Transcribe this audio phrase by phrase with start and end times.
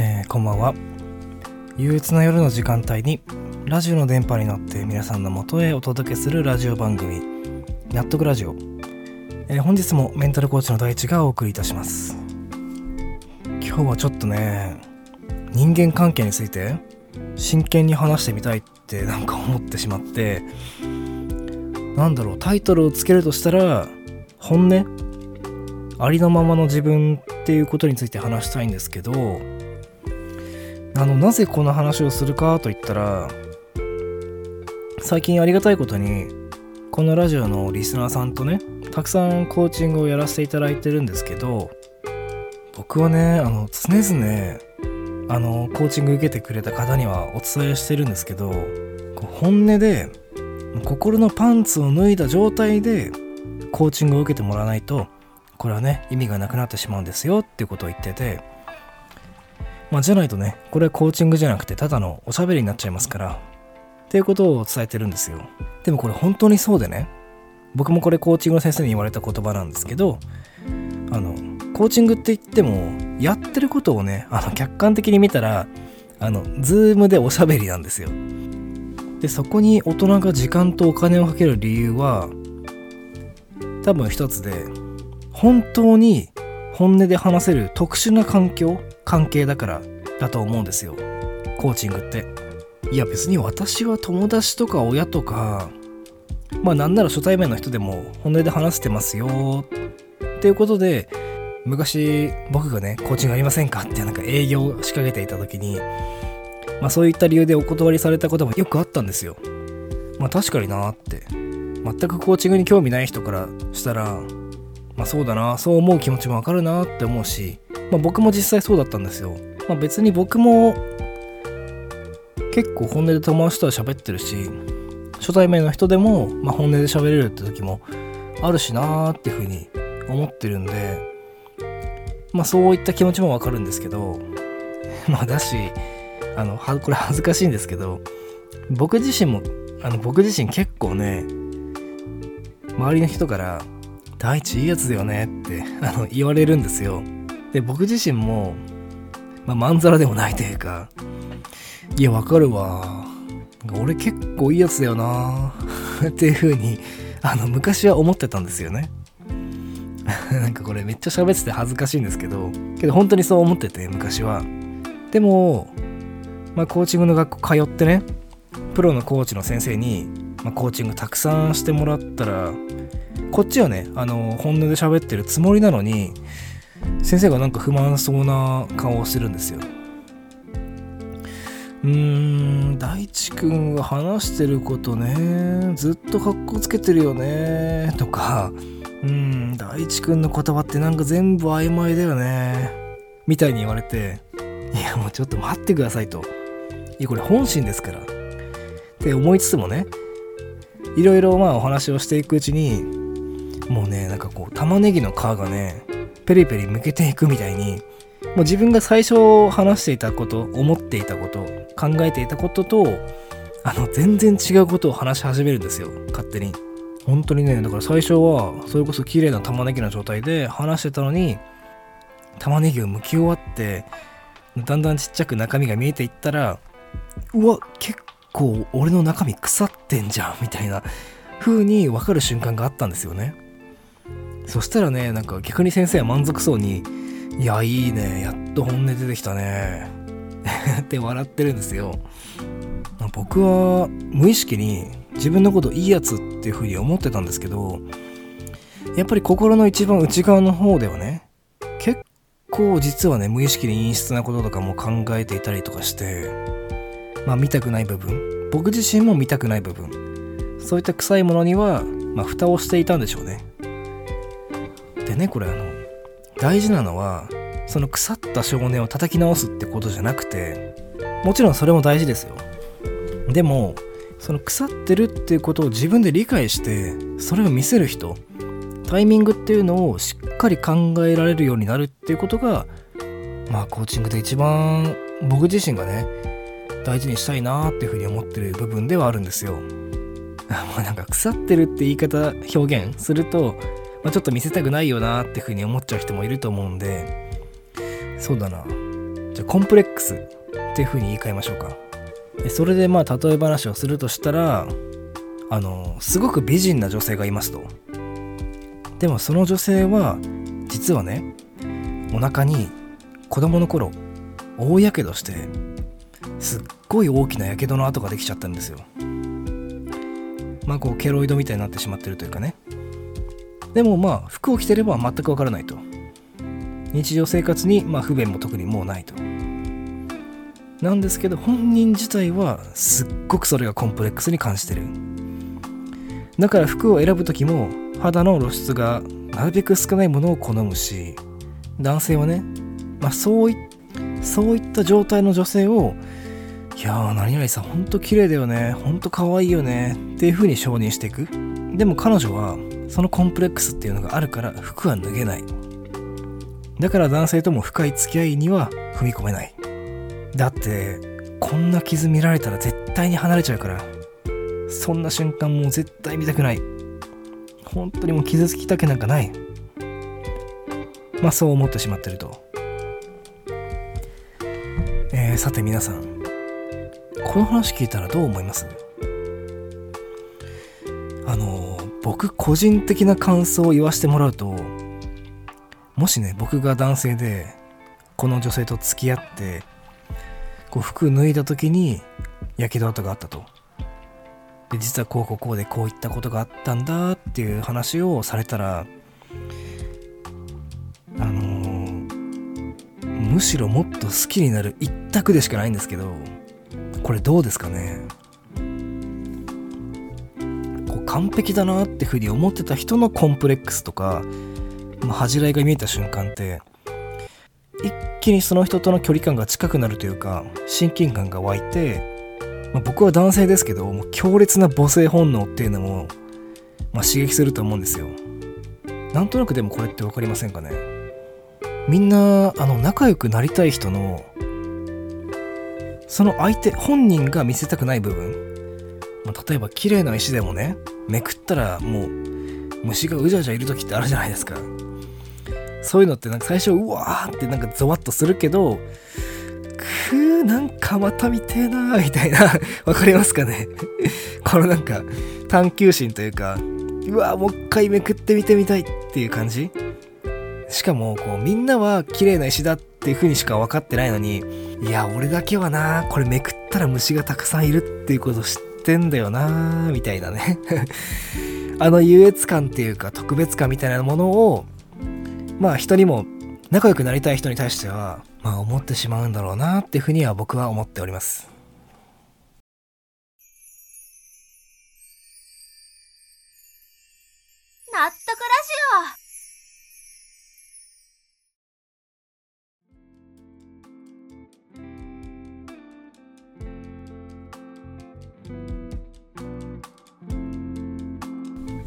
[0.00, 0.74] えーこんばんは。
[1.76, 3.20] 憂鬱な夜の時間帯に
[3.64, 7.20] ラジオの電波に乗って皆さんの元へお届けするラジオ番組
[7.90, 8.54] 「納得ラジオ」
[9.48, 12.16] えー本日もメンタルコーチの大地がお送りいたします。
[13.60, 14.76] 今日はちょっとね
[15.52, 16.76] 人間関係について
[17.34, 20.44] 真剣に話してみたいってなんか思ってしまって
[21.96, 23.88] なんだろうタイトルをつけるとしたら
[24.38, 24.86] 本音？
[25.98, 29.40] ありのままの自分っていうことについて話したいんですけど
[30.98, 33.28] あのなぜこの話をするかといったら
[35.00, 36.26] 最近ありがたいことに
[36.90, 38.58] このラジオのリスナーさんとね
[38.90, 41.70] たくさんコーチングをやらせていただいてるんですけど
[42.74, 44.58] 僕はねあの常々
[45.32, 48.50] あのコーチング受けてくれた方にはお伝えしてるんですけど
[49.40, 50.10] 本音で
[50.84, 53.12] 心のパンツを脱いだ状態で
[53.70, 55.06] コーチングを受けてもらわないと
[55.58, 58.57] これはね意味がなくなってしまうんですよっていうことを言ってて
[59.90, 63.40] まあじゃないとねこれはコーチングじゃなくてただのおしゃべりになっちゃいますから
[64.06, 65.42] っていうことを伝えてるんですよ。
[65.84, 67.08] でもこれ本当にそうでね
[67.74, 70.18] 僕もこれコーチングの先生に言われた言葉なんですけど
[71.10, 71.34] あの
[71.74, 75.66] コーチングって言ってもやってることをねあの客観的に見たら
[76.20, 78.08] あのズームでおしゃべりなんですよ。
[79.20, 82.28] でそこに大人が時間とお金をかける理由は
[83.84, 84.64] 多分一つで
[85.32, 86.28] 本当に
[86.74, 89.80] 本音で話せる特殊な環境関係だから
[90.20, 90.94] だと思うんですよ。
[91.56, 92.26] コーチングって。
[92.92, 95.70] いや別に私は友達とか親とか
[96.62, 99.64] まあなんなら初対面の人でも本音で話してますよ。
[100.36, 101.08] っていうことで
[101.64, 103.80] 昔僕がねコーチングありませんか？
[103.80, 105.80] ってなんか営業を仕掛けていた時に
[106.82, 109.38] まあそういった理由でお断りされたこともよくあったんですよ。
[110.18, 111.22] まあ確かになーって。
[111.30, 114.20] 全くコーチングに興味ない人からしたら
[114.96, 117.58] まあそうだなそう思う気持ちもわかるなって思うし、
[117.90, 119.36] まあ、僕も実際そうだったんですよ、
[119.68, 120.74] まあ、別に僕も
[122.52, 124.50] 結構本音で友達とは喋ってるし
[125.14, 127.80] 初対面の人でも、まあ、本音で喋れるって時も
[128.42, 129.68] あるしなーっていうふうに
[130.08, 131.08] 思ってるんで
[132.32, 134.20] まあそういった気持ちもわかるんですけど
[135.08, 135.56] まあだし
[136.36, 138.00] あのはこれ恥ずかしいんですけど
[138.70, 139.42] 僕自身も
[139.82, 141.24] あの僕自身結構ね
[142.76, 143.62] 周りの人から
[144.18, 147.02] 「大地いいやつだよね」ってあの言われるんですよ。
[147.52, 148.54] で僕自身も、
[149.46, 150.88] まあ、まんざらでもないというか
[151.96, 153.06] いやわかるわ。
[153.80, 155.52] 俺結構いいやつだよな。
[156.06, 156.78] っていう風に
[157.22, 158.90] あの昔は思ってたんですよね。
[160.30, 164.42] なんかこれめっちゃ喋ってて恥ずかしいんですけどけど本当にそう思ってて昔は。
[165.10, 165.72] でも
[166.54, 168.02] まあコーチングの学校通ってね
[168.74, 170.06] プロのコーチの先生に、
[170.44, 172.52] まあ、コーチングたくさんしてもらったら
[173.32, 176.12] こっちはねあの本音で喋ってるつもりなのに
[177.02, 179.60] 先生がなんか不満そうな顔をしてるんですよ。
[181.84, 185.74] うーん大地くんが話してることね。
[185.76, 187.94] ずっと格好つけてるよね。
[187.96, 188.52] とか。
[189.02, 192.70] うん大地くんの言葉ってなんか全部曖昧だよね。
[193.26, 194.20] みたいに言われて。
[194.74, 196.22] いやもうちょっと待ってくださいと。
[196.98, 198.00] いやこれ本心ですから。
[198.00, 198.04] っ
[198.98, 199.86] て思いつつもね。
[200.96, 202.82] いろいろまあお話をしていくうちに
[203.68, 205.84] もうねなんかこう玉ねぎの皮がね
[206.28, 207.76] ペリペリ剥けていくみたいに
[208.36, 212.86] もう自分が最初話していたこと思っていたこと考えていたことと
[213.64, 215.88] あの全然違うことを話し始めるんですよ。
[216.10, 216.52] 勝手に。
[217.06, 221.38] 本当にねだから最初はそれこそ綺麗な玉ねぎの状態で話してたのに
[222.38, 223.86] 玉ねぎを剥き終わって
[224.58, 226.58] だんだんちっちゃく中身が見えていったら
[227.32, 227.98] うわ結
[228.34, 230.82] 構俺の中身腐ってんじゃんみたいな
[231.40, 233.47] 風に分かる瞬間があったんですよね。
[234.48, 236.82] そしたらねなんか逆に先生は満足そうに
[237.38, 239.88] 「いやいいねやっと本音出てきたね
[240.80, 241.98] って笑ってるんですよ。
[243.12, 247.80] 僕は無意識に自分のこといいやつっていうふうに思ってたんですけど
[248.96, 251.22] やっぱり心の一番内側の方ではね
[251.78, 252.02] 結
[252.50, 256.30] 構実はね無意識に陰湿なこととかも考えていたりとかして
[257.26, 263.47] まあ見たくない部分僕自身も見たくない部分そういった臭いものにはまあ蓋をしていたんでしょうね。
[265.18, 265.64] ねこれあの
[266.36, 267.28] 大事なのは
[267.66, 270.74] その腐った少年を叩き直すってことじゃなくて
[271.24, 272.34] もちろんそれも大事ですよ
[273.28, 273.74] でも
[274.18, 278.16] その腐ってるっていうことを自分で理解してそれを見せる人
[278.88, 282.66] タイミングっていうのをしっかり考えられるようになるっていうことが
[283.50, 284.96] まあコーチングで一番
[285.28, 286.06] 僕自身がね
[286.84, 289.52] 大事にしたいなっていうふうに思ってる部分ではあるんですよ。
[290.48, 293.54] もうなんか腐ってるって言い方表現すると、
[294.04, 297.30] まあ、ちょっと見せたくないよなっていうふうに思っちゃう人もいると思うんで
[298.18, 298.64] そうだな。
[299.34, 300.18] じゃあコンプレックスっ
[300.74, 301.76] ていうふうに言い換えましょうか。
[302.48, 304.66] それでまあ例え話をするとしたら
[305.50, 307.62] あのすごく美人な女性がいますと。
[308.98, 310.18] でもその女性は
[310.68, 311.34] 実はね
[312.12, 312.68] お腹に
[313.28, 313.92] 子供の頃
[314.58, 315.34] 大やけどして
[316.40, 318.78] すっごい大きなやけどの跡ができちゃったんですよ。
[320.66, 322.54] まあこうケロイドみたいになってしまってるというかね。
[323.74, 325.76] でもまあ服を着てれば全くわからないと。
[326.92, 329.14] 日常生活にまあ不便も特にもうないと。
[330.80, 334.82] なんですけど本人自体はすっごくそれがコンプレックスに感じてる。
[336.38, 337.68] だから服を選ぶ時も
[338.00, 341.16] 肌の露出がなるべく少ないものを好むし
[341.80, 342.44] 男性はね、
[343.00, 343.56] まあ、そうい
[344.22, 345.94] そういった状態の女性を
[346.76, 351.26] いやー何々さんほんと綺麗だよねほんと可愛いよねっていう風に承認していく。
[351.76, 352.56] でも彼女は
[352.88, 355.44] そのコンプレックスっていうのがあるから服は脱げない。
[356.80, 359.54] だから男性とも深い付き合いには踏み込めない。
[360.34, 361.00] だって
[361.40, 363.80] こんな傷見られたら絶対に離れちゃうから。
[364.70, 366.60] そんな瞬間もう絶対見たくない。
[367.64, 369.32] 本当にもう傷つきたくなんかない。
[371.22, 372.42] まあそう思ってしまってると。
[375.12, 376.02] えー、さて皆さん。
[377.26, 378.66] この話聞いたらどう思います？
[381.26, 384.54] あの僕個人的な感想を言わせてもらうと
[385.96, 387.46] もしね僕が男性で
[388.16, 389.62] この女性と付き合って
[390.70, 392.00] こう服脱いだ時に
[392.56, 393.44] やけど跡があったと。
[394.70, 398.86] で実はこうこうこうでこういったことがあったんだっていう話をされたら
[401.18, 406.12] あのー、むしろもっと好きになる一択でしかないんですけど
[407.02, 408.02] これどうですかね？
[411.08, 414.22] 完璧だなってふうに思ってた人のコンプレックスとか、
[415.00, 416.60] まあ、恥じらいが見えた瞬間って
[417.82, 422.28] 一気にその人との距離感が近くなるというか親近感が湧いて、
[422.74, 426.08] まあ、僕は男性ですけどもう強烈な母性本能っていうのも、
[426.92, 428.06] まあ、刺激すると思うんですよ。
[429.14, 430.72] なんとなくでもこれって分かりませんかね？
[431.88, 434.22] みんなあの仲良くなりたい人の
[436.06, 440.76] その相手本人が見せたくない部分、ま、例えば綺麗な石でもね
[441.08, 442.08] めくったらもう
[442.84, 444.56] 虫がうじゃうじゃいる時ってあるじゃないですか。
[445.82, 448.78] そういうのってなんか最初うわーってなんかゾワッとするけど
[450.10, 452.52] くーなんかまた見てえなーみたいな
[452.84, 453.68] わかりますかね？
[454.44, 455.02] このなんか
[455.48, 456.58] 探求心というか
[457.06, 459.70] うわもう一回めくってみてみたいっていう感じ？
[460.68, 464.42] しかもこうみんなは綺麗な石だっていう風にしか分かってないのに
[464.82, 470.58] いや俺だけはなこれめくったら虫がたくさんいるっていうこと知ってんだよなみたいなね。
[471.78, 474.64] あの優越感っていうか特別感みたいなものを
[475.60, 476.24] まあ人にも
[476.70, 481.48] 仲良くなりたい人に対してはまあ思ってしまうんだろうなっていうふうには僕は思っております。
[487.92, 488.47] 納得。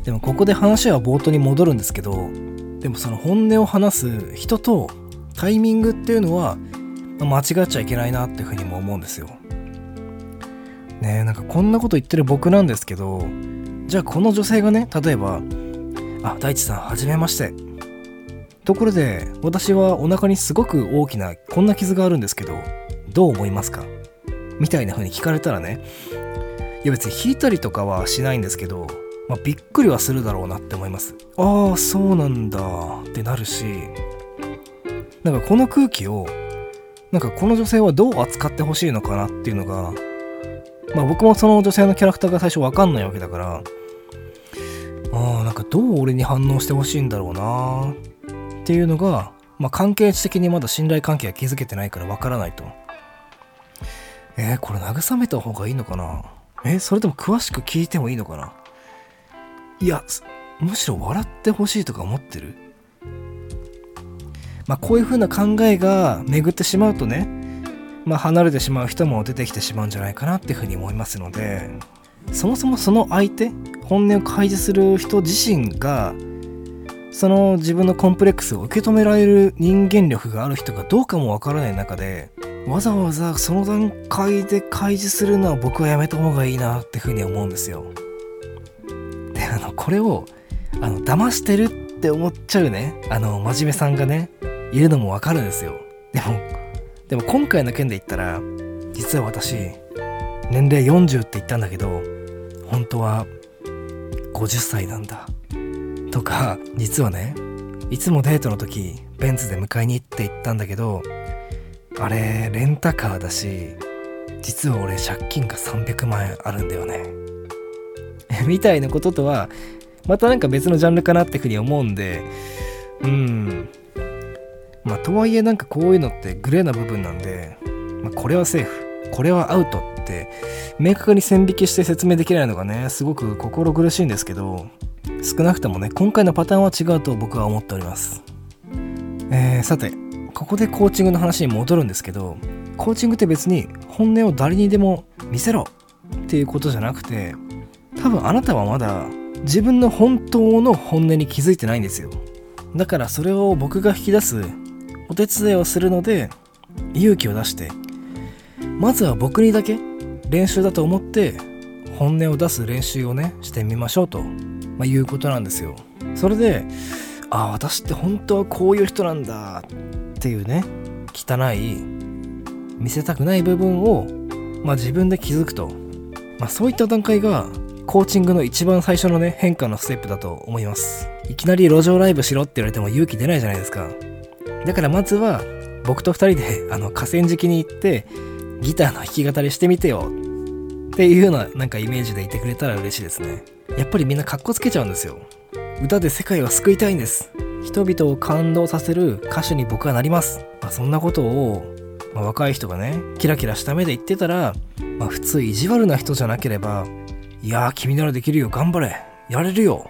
[0.03, 2.29] でもここで話は冒頭に戻るんですけど
[2.79, 4.89] でもその本音を話す人と
[5.35, 6.57] タイミングっていうのは
[7.19, 9.27] 間違っちゃいけないなっていうふうにも思うんですよ。
[11.01, 13.23] ねえなんかこんなこと言ってる僕なんですけど
[13.87, 15.41] じゃあこの女性がね例えば
[16.23, 17.53] 「あ大地さんはじめまして」
[18.65, 22.53] ところで私はお腹にすごく大きなこんな傷があるんですけど
[23.11, 23.83] どう思いますか？
[24.59, 25.79] みたいな風に聞かれたらね
[26.83, 28.87] いや別に引いたりとかはしないんですけど
[29.31, 31.15] まあ、びっくりはするだろうなって思います。
[31.37, 32.59] ああそうなんだ。
[32.59, 33.63] ってなるし
[35.23, 36.27] なんかこの空気を
[37.13, 39.93] なんかこの女性はどう扱ってほしいのかなっていうのが
[40.93, 43.63] まあ僕もその女性のキャラクターが最初わかんないわけだから
[45.13, 47.93] ああなんかどう俺に反応してほしいんだろうな。
[48.63, 52.65] っていうのが、まあ、関係値的にまだ信頼関係が築けてないからわからないと。
[54.35, 56.21] えー、これ慰めた方がいいのかな？
[56.65, 58.51] えー、それとも詳しく聞いてもいいのかな？
[59.81, 60.03] いや
[60.59, 62.53] むしろ笑ってほしいとか思ってる？
[64.67, 67.27] まあこういう風な考えが巡ってしまうとね
[68.05, 71.67] まあ離れてしまう人も出てきてしまうんじゃないかなっていうふうに思いますので
[72.31, 73.51] そもそもその相手
[73.83, 76.13] 本音を開示する人自身が
[77.11, 82.29] その自分のコンプレックスを受け止められる人間力がある人がどうかもわからない中で
[82.67, 87.83] わざわざその段階で開示するのは僕はやめた方がいいなっていうふうに思うんですよ。
[89.71, 90.25] であのこれを
[90.81, 91.69] あの騙してるっ
[92.01, 93.01] て思っちゃうね。
[93.09, 94.29] あの真面目さんがね
[94.71, 95.73] いるのもわかるんですよ。
[96.13, 96.39] でも
[97.07, 98.39] でも今回の件で言ったら
[98.93, 99.55] 実は私
[100.49, 102.01] 年齢40って言ったんだけど
[102.67, 103.25] 本当は
[104.33, 105.27] 50歳なんだ。
[106.11, 107.35] とか実はね
[107.89, 111.01] いつもデートの時ベンツで迎えに行って行ったんだけど
[111.99, 113.75] あれレンタカーだし
[114.41, 117.30] 実は俺借金が300万円あるんだよね。
[118.47, 119.49] みたいなこととは
[120.07, 122.21] またなんか別のジャンルかなってふうに思うんで
[123.01, 123.69] うん。
[124.83, 127.57] まあとはいえなんかこういうのってグレーな部分なんで、
[128.03, 128.91] まあ、これはセーフ。
[129.11, 130.29] これはアウトって
[130.79, 134.67] 明確に線引きして説明できないのがねすごく心苦しいんですけど
[135.21, 138.23] 少なくともね今回のパターンは違うと僕は思っております。
[139.31, 139.91] えー、さて
[140.33, 142.37] ここでコーチングの話に戻るんですけど
[142.77, 145.65] コーチングって別に本音を誰にでも見せろ
[146.15, 147.35] っていうことじゃなくて
[148.01, 149.05] 多分あなたはまだ
[149.41, 152.09] 自分の本当の本音に気づいてないんですよ。
[152.75, 154.43] だからそれを僕が引き出す
[155.09, 156.29] お手伝いをするので
[156.93, 157.69] 勇気を出して
[158.79, 159.77] まずは僕にだけ
[160.29, 161.37] 練習だと思って
[161.99, 165.75] 本音を出す練習をねしてみましょうと、まあ、いうことなんですよ。
[166.15, 166.65] それで
[167.29, 170.63] ああ私って本当はこういう人なんだっていうね
[171.13, 171.81] 汚い
[172.77, 174.07] 見せたくない部分を、
[174.63, 175.67] まあ、自分で気づくと、
[176.39, 177.45] まあ、そういった段階が
[177.85, 181.07] コーチングの一番最初のね変化のステップだと思います。
[181.29, 183.87] いきなり路上ライブしろって言われても勇気出ないじゃないですか。
[184.65, 185.41] だからまずは
[185.83, 188.05] 僕と2人で あの河川敷に行って
[188.61, 190.11] ギターの弾き語りしてみてよ
[190.91, 193.43] っていうようななんかイメージでいてくれたら嬉しいですね。
[193.77, 195.17] やっぱりみんなカッコつけちゃうんですよ。
[195.83, 197.31] 歌で世界を救いたいんです。
[197.63, 201.63] 人々を感動させる歌手に僕はなります、まあ、そんなことを、
[202.13, 204.53] まあ、若い人がねキラキラした目で言ってたら、
[204.97, 206.85] まあ、普通意地悪な人じゃなければ
[207.43, 208.49] いやー君ならできるよ。
[208.49, 208.95] 頑張れ。
[209.29, 209.89] やれるよ。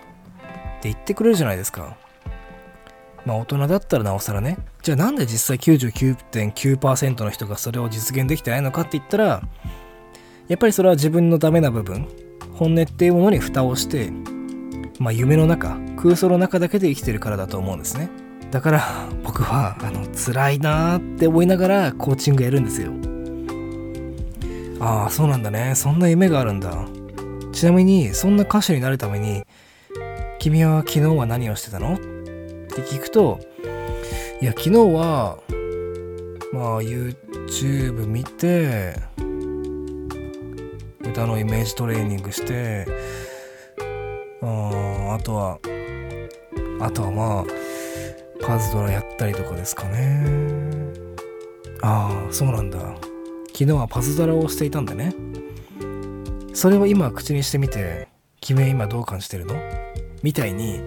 [0.79, 1.97] って言ってくれるじゃないですか。
[3.25, 4.57] まあ大人だったらなおさらね。
[4.81, 9.43] じゃあなんで実際99.9%の人がそれを実現できてないのかって言ったら
[10.47, 12.07] やっぱりそれは自分のダメな部分。
[12.55, 14.11] 本音っていうものに蓋をして
[14.99, 18.09] まあ夢の中空想の中だけで生きてるからだと思うんですね。
[18.49, 22.91] だから僕はあの辛いなーって思いながらコーチングやるんですよ。
[24.79, 25.73] ああそうなんだね。
[25.75, 26.85] そんな夢があるんだ。
[27.61, 29.43] ちなみにそんな歌手になるために
[30.39, 31.93] 君は昨日は何をしてたの？
[31.93, 33.39] って聞くと
[34.41, 35.37] いや昨日は
[36.51, 38.95] まあ YouTube 見て
[41.01, 42.87] 歌のイメージトレーニングして
[44.41, 45.59] ああとは
[46.79, 47.45] あとはまあ
[48.43, 50.25] パズドラやったりとかですかね。
[51.83, 52.79] ああそうなんだ。
[53.49, 55.13] 昨日はパズドラをしていたんでね。
[56.53, 58.07] それを今口にしてみて
[58.39, 59.55] 君は今どう感じてるの？
[60.23, 60.81] みたいに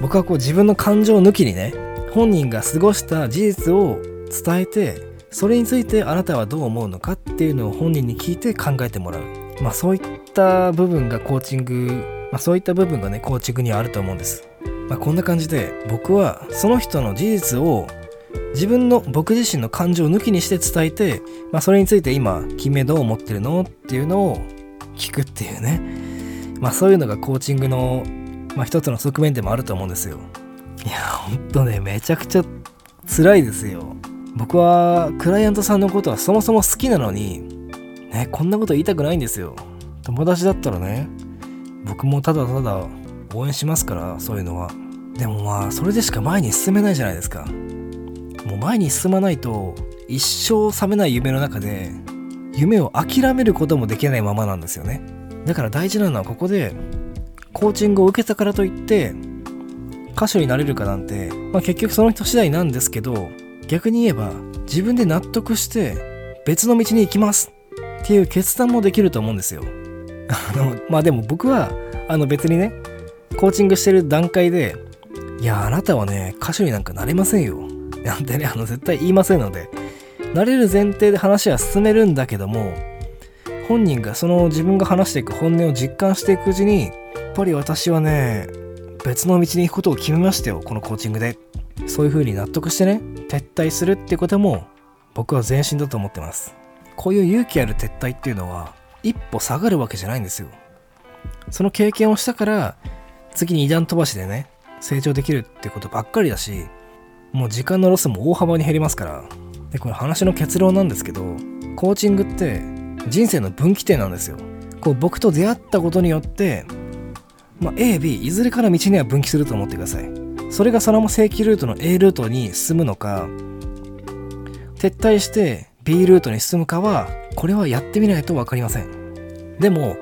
[0.00, 1.74] 僕はこう自分の感情抜きにね
[2.12, 3.98] 本人が過ごした事実を
[4.44, 9.22] 伝えてそれについてあなたはどう思うのかっていうのを本人に聞いて考えてもらう。
[9.62, 10.02] まあそういっ
[10.34, 14.48] た部分がコーチングまあそういった部分がねコーチングにはあると思うんです。
[14.88, 17.86] まあこんな感じで僕はその人の事実を
[18.52, 21.22] 自分の僕自身の感情を抜きにして伝えて、
[21.52, 23.62] まあ、それについて今君はどう思ってるの？
[23.62, 24.38] っていうのを
[24.96, 25.80] 聞くっていうね
[26.60, 28.04] まあそういうのがコーチングの
[28.56, 30.18] まあ、一つの側面でもあると思うんですよ。
[30.84, 32.44] いや、ほんとね、めちゃくちゃ
[33.06, 33.94] 辛いですよ。
[34.34, 37.68] 僕はクライアントさんのことはそもそも好きなのに、
[38.10, 39.54] ね、こんなこと言いたくないんですよ。
[40.02, 41.06] 友達だったらね、
[41.84, 42.86] 僕もただただ
[43.34, 44.70] 応援しますから、そういうのは。
[45.18, 47.44] でもまあ、それでしか前に進めないじゃないですか。
[48.46, 49.74] もう前に進まないと、
[50.08, 51.92] 一生覚めない夢の中で、
[52.56, 55.00] 夢を諦めることもできないままなんですよね。
[55.44, 56.74] だから大事なのはここで、
[57.56, 59.14] コーチングを受けたからといって
[60.14, 63.30] 歌手になれるかなんて、まあ、結局その人次第なんですけど
[63.66, 64.30] 逆に言えば
[64.66, 67.50] 自分で納得して別の道に行きます
[68.02, 69.62] っていう決断もできると思うんですよ
[70.28, 71.70] あのまあでも僕は
[72.08, 72.72] あの別にね
[73.38, 74.76] コーチングしてる段階で
[75.40, 77.56] いやあなたはね歌手になんかなれませんよ
[78.04, 79.70] なんてねあの絶対言いませんので
[80.36, 82.74] なれる前提で話は進めるんだけども
[83.68, 86.92] 本人がその自分が話していく本音を実感していくうちにやっ
[87.34, 88.46] ぱり私はね
[89.02, 91.38] 別の道に行くことを決めましたよこのコーチングで。
[91.86, 94.66] そういう風に納得してね撤退するってことも
[95.14, 96.54] 僕は前進だと思ってます。
[96.96, 100.48] こういう勇気ある撤退っていうのは一歩下がるわけじゃないんですよ。
[101.50, 102.76] その経験をしたから
[103.34, 104.48] 次に二段飛ばしでね
[104.80, 106.66] 成長できるってことばっかりだし
[107.32, 109.45] もう時間のロスも大幅に減りますから。
[109.70, 111.22] でこれ話の結論なんですけど
[111.76, 112.62] コーチングって
[113.08, 114.36] 人生の分岐点なんですよ。
[114.80, 116.64] こう僕と出会ったことによって
[117.60, 120.10] まあ、A、B いずれから道には分岐すると思ってください。
[120.50, 123.28] それがそのまま正規ルートの A ルートに進むのか
[124.76, 129.56] 撤退して B ルートに進むかはこれはやってみないと分かりません。
[129.58, 129.96] でも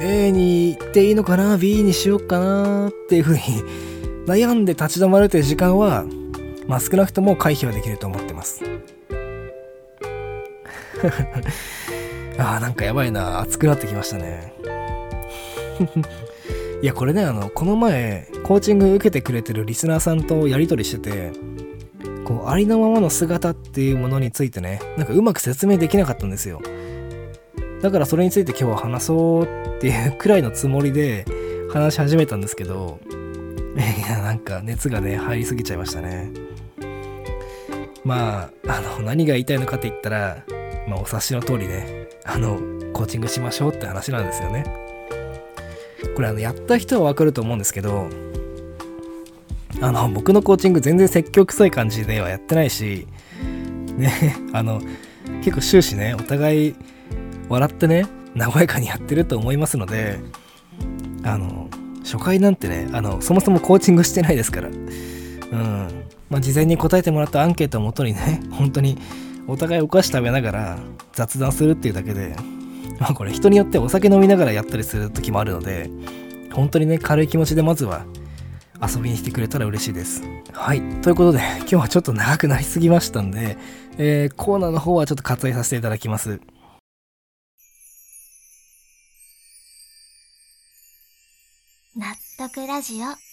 [0.00, 3.40] A に行っていいのかな B にしようかなっていうふうに
[4.26, 6.04] 悩んで立ち止まるという時間は
[6.66, 8.64] まあ少なくとも回避はできると思ってます。
[12.38, 13.40] あーなんかやばいな。
[13.40, 14.54] 熱くなってきましたね。
[16.82, 21.32] いやこれねあのこの前コーチング受けてくれてるリスナーさんとやり取りしてて
[22.24, 26.62] こうありのままの姿っていうものについてねなんかうまく説明できなかったんですよ。
[27.82, 29.46] だからそれについて今日は話そうっ
[29.80, 31.24] ていうくらいのつもりで
[31.72, 33.00] 話し始めたんですけど
[33.76, 36.30] いやなんか熱がね入りすぎちゃいましたね。
[38.04, 40.44] まああの何が言いたいのかって言ったら
[40.88, 42.58] まあお察しの通りねあの
[42.92, 44.64] コーチングしましょうって話なんですよね。
[46.14, 48.08] これあのやった人はわかると思うんですけど
[49.80, 53.06] あの僕のコーチング全然積極臭い感じではやってないし
[53.96, 54.80] ね あの
[55.42, 56.74] 結構終始ねお互い
[57.48, 60.18] 笑ってね和やかにやってると思いますので
[61.22, 61.68] あの
[62.02, 64.68] 初回なんてねあのそもそもコーチングしてないですから。
[64.68, 64.72] う
[65.56, 65.88] ん。
[66.30, 68.96] まあ事前に答えてもらったアンケートをもとにね 本当に
[69.46, 70.78] お互いお菓子食べながら
[71.12, 72.34] 雑談するっていうだけで
[72.98, 75.90] まあこれ人によってお酒飲みながらやったりする時もあるので
[76.52, 78.06] 本当にね軽い気持ちでまずは
[78.80, 80.22] 遊びに来てくれたら嬉しいです。
[80.52, 80.80] はい。
[81.02, 83.58] ということで 今日はちょっと長くなりすぎましたんで、
[83.98, 86.40] えー、コーナーの方はちょっと割愛させていただきます。
[91.96, 92.06] 納
[92.38, 93.29] 得ラジオ。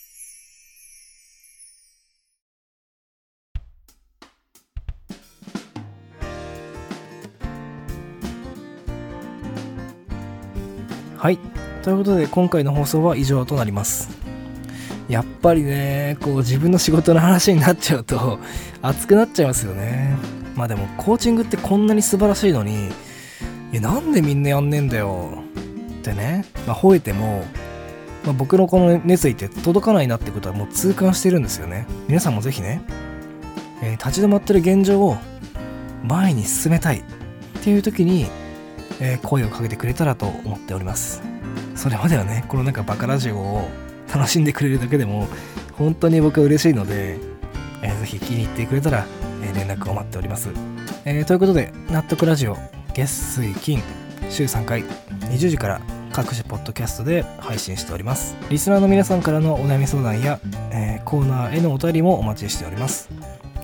[11.18, 11.40] はい。
[11.82, 14.10] ということで今回の放送は以上となります。
[15.10, 18.40] やっぱりねこう自分の仕事の話になっちゃうと
[18.84, 20.16] 熱くなっちゃいますよね。
[20.56, 22.92] まあでもコーチングってこんなに素晴らしいのにい
[23.74, 25.44] やなんでみんなやんねえんだよ。
[26.00, 27.44] ってね、まあ、吠えても、
[28.24, 31.88] まあ、僕のこの熱意って届かないなってことはもう痛感してるんですよね。
[32.08, 32.82] 皆さんもぜひね、
[33.82, 35.18] えー立ち止まってる現状を
[36.04, 37.04] 前に進めたいっ
[37.64, 38.28] ていう時に、
[39.00, 41.22] え声をかけてくれたらと思っております。
[41.76, 43.70] それまではねこのなんかバカラジオを
[44.14, 45.28] 楽しんでくれるだけでも
[45.74, 47.20] 本当に僕は嬉しいので、
[47.84, 49.06] えーぜひ気に入ってくれたら、
[49.44, 50.50] え連絡を待っております、
[51.06, 52.58] えということで納得ラジオ
[52.94, 53.84] 月水金
[54.30, 54.84] 週3回
[55.30, 55.82] 20時から
[56.12, 58.36] 各種ポッドキャストで配信しております。
[58.50, 60.40] リスナーの皆さんからのお悩み相談や、
[60.72, 63.10] えーコーナーへのお便りもお待ちしております。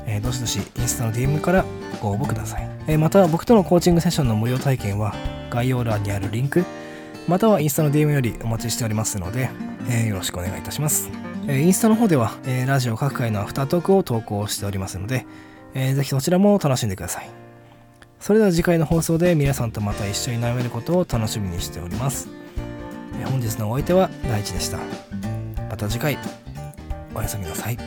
[0.05, 1.65] えーどしどしインスタの DM から
[1.99, 5.13] ご応募ください、えまた僕とのコーチングセッションの無料体験は
[5.49, 6.65] 概要欄にあるリンク
[7.27, 9.49] またはインスタの DM よりお待ちしておりますので、
[9.89, 11.09] えーよろしくお願いいたします、
[11.47, 15.25] えーインスタの方では、えーラジオ各回のアフタートークを投稿しておりますので、
[15.73, 17.29] えーぜひそちらも楽しんでください。
[18.19, 22.29] それでは次回の放送で皆さんとまた一緒に悩めることを楽しみにしております、
[23.19, 24.77] えー本日のお相手は大地でした。
[25.69, 26.17] また次回。
[27.15, 27.77] おやすみなさい。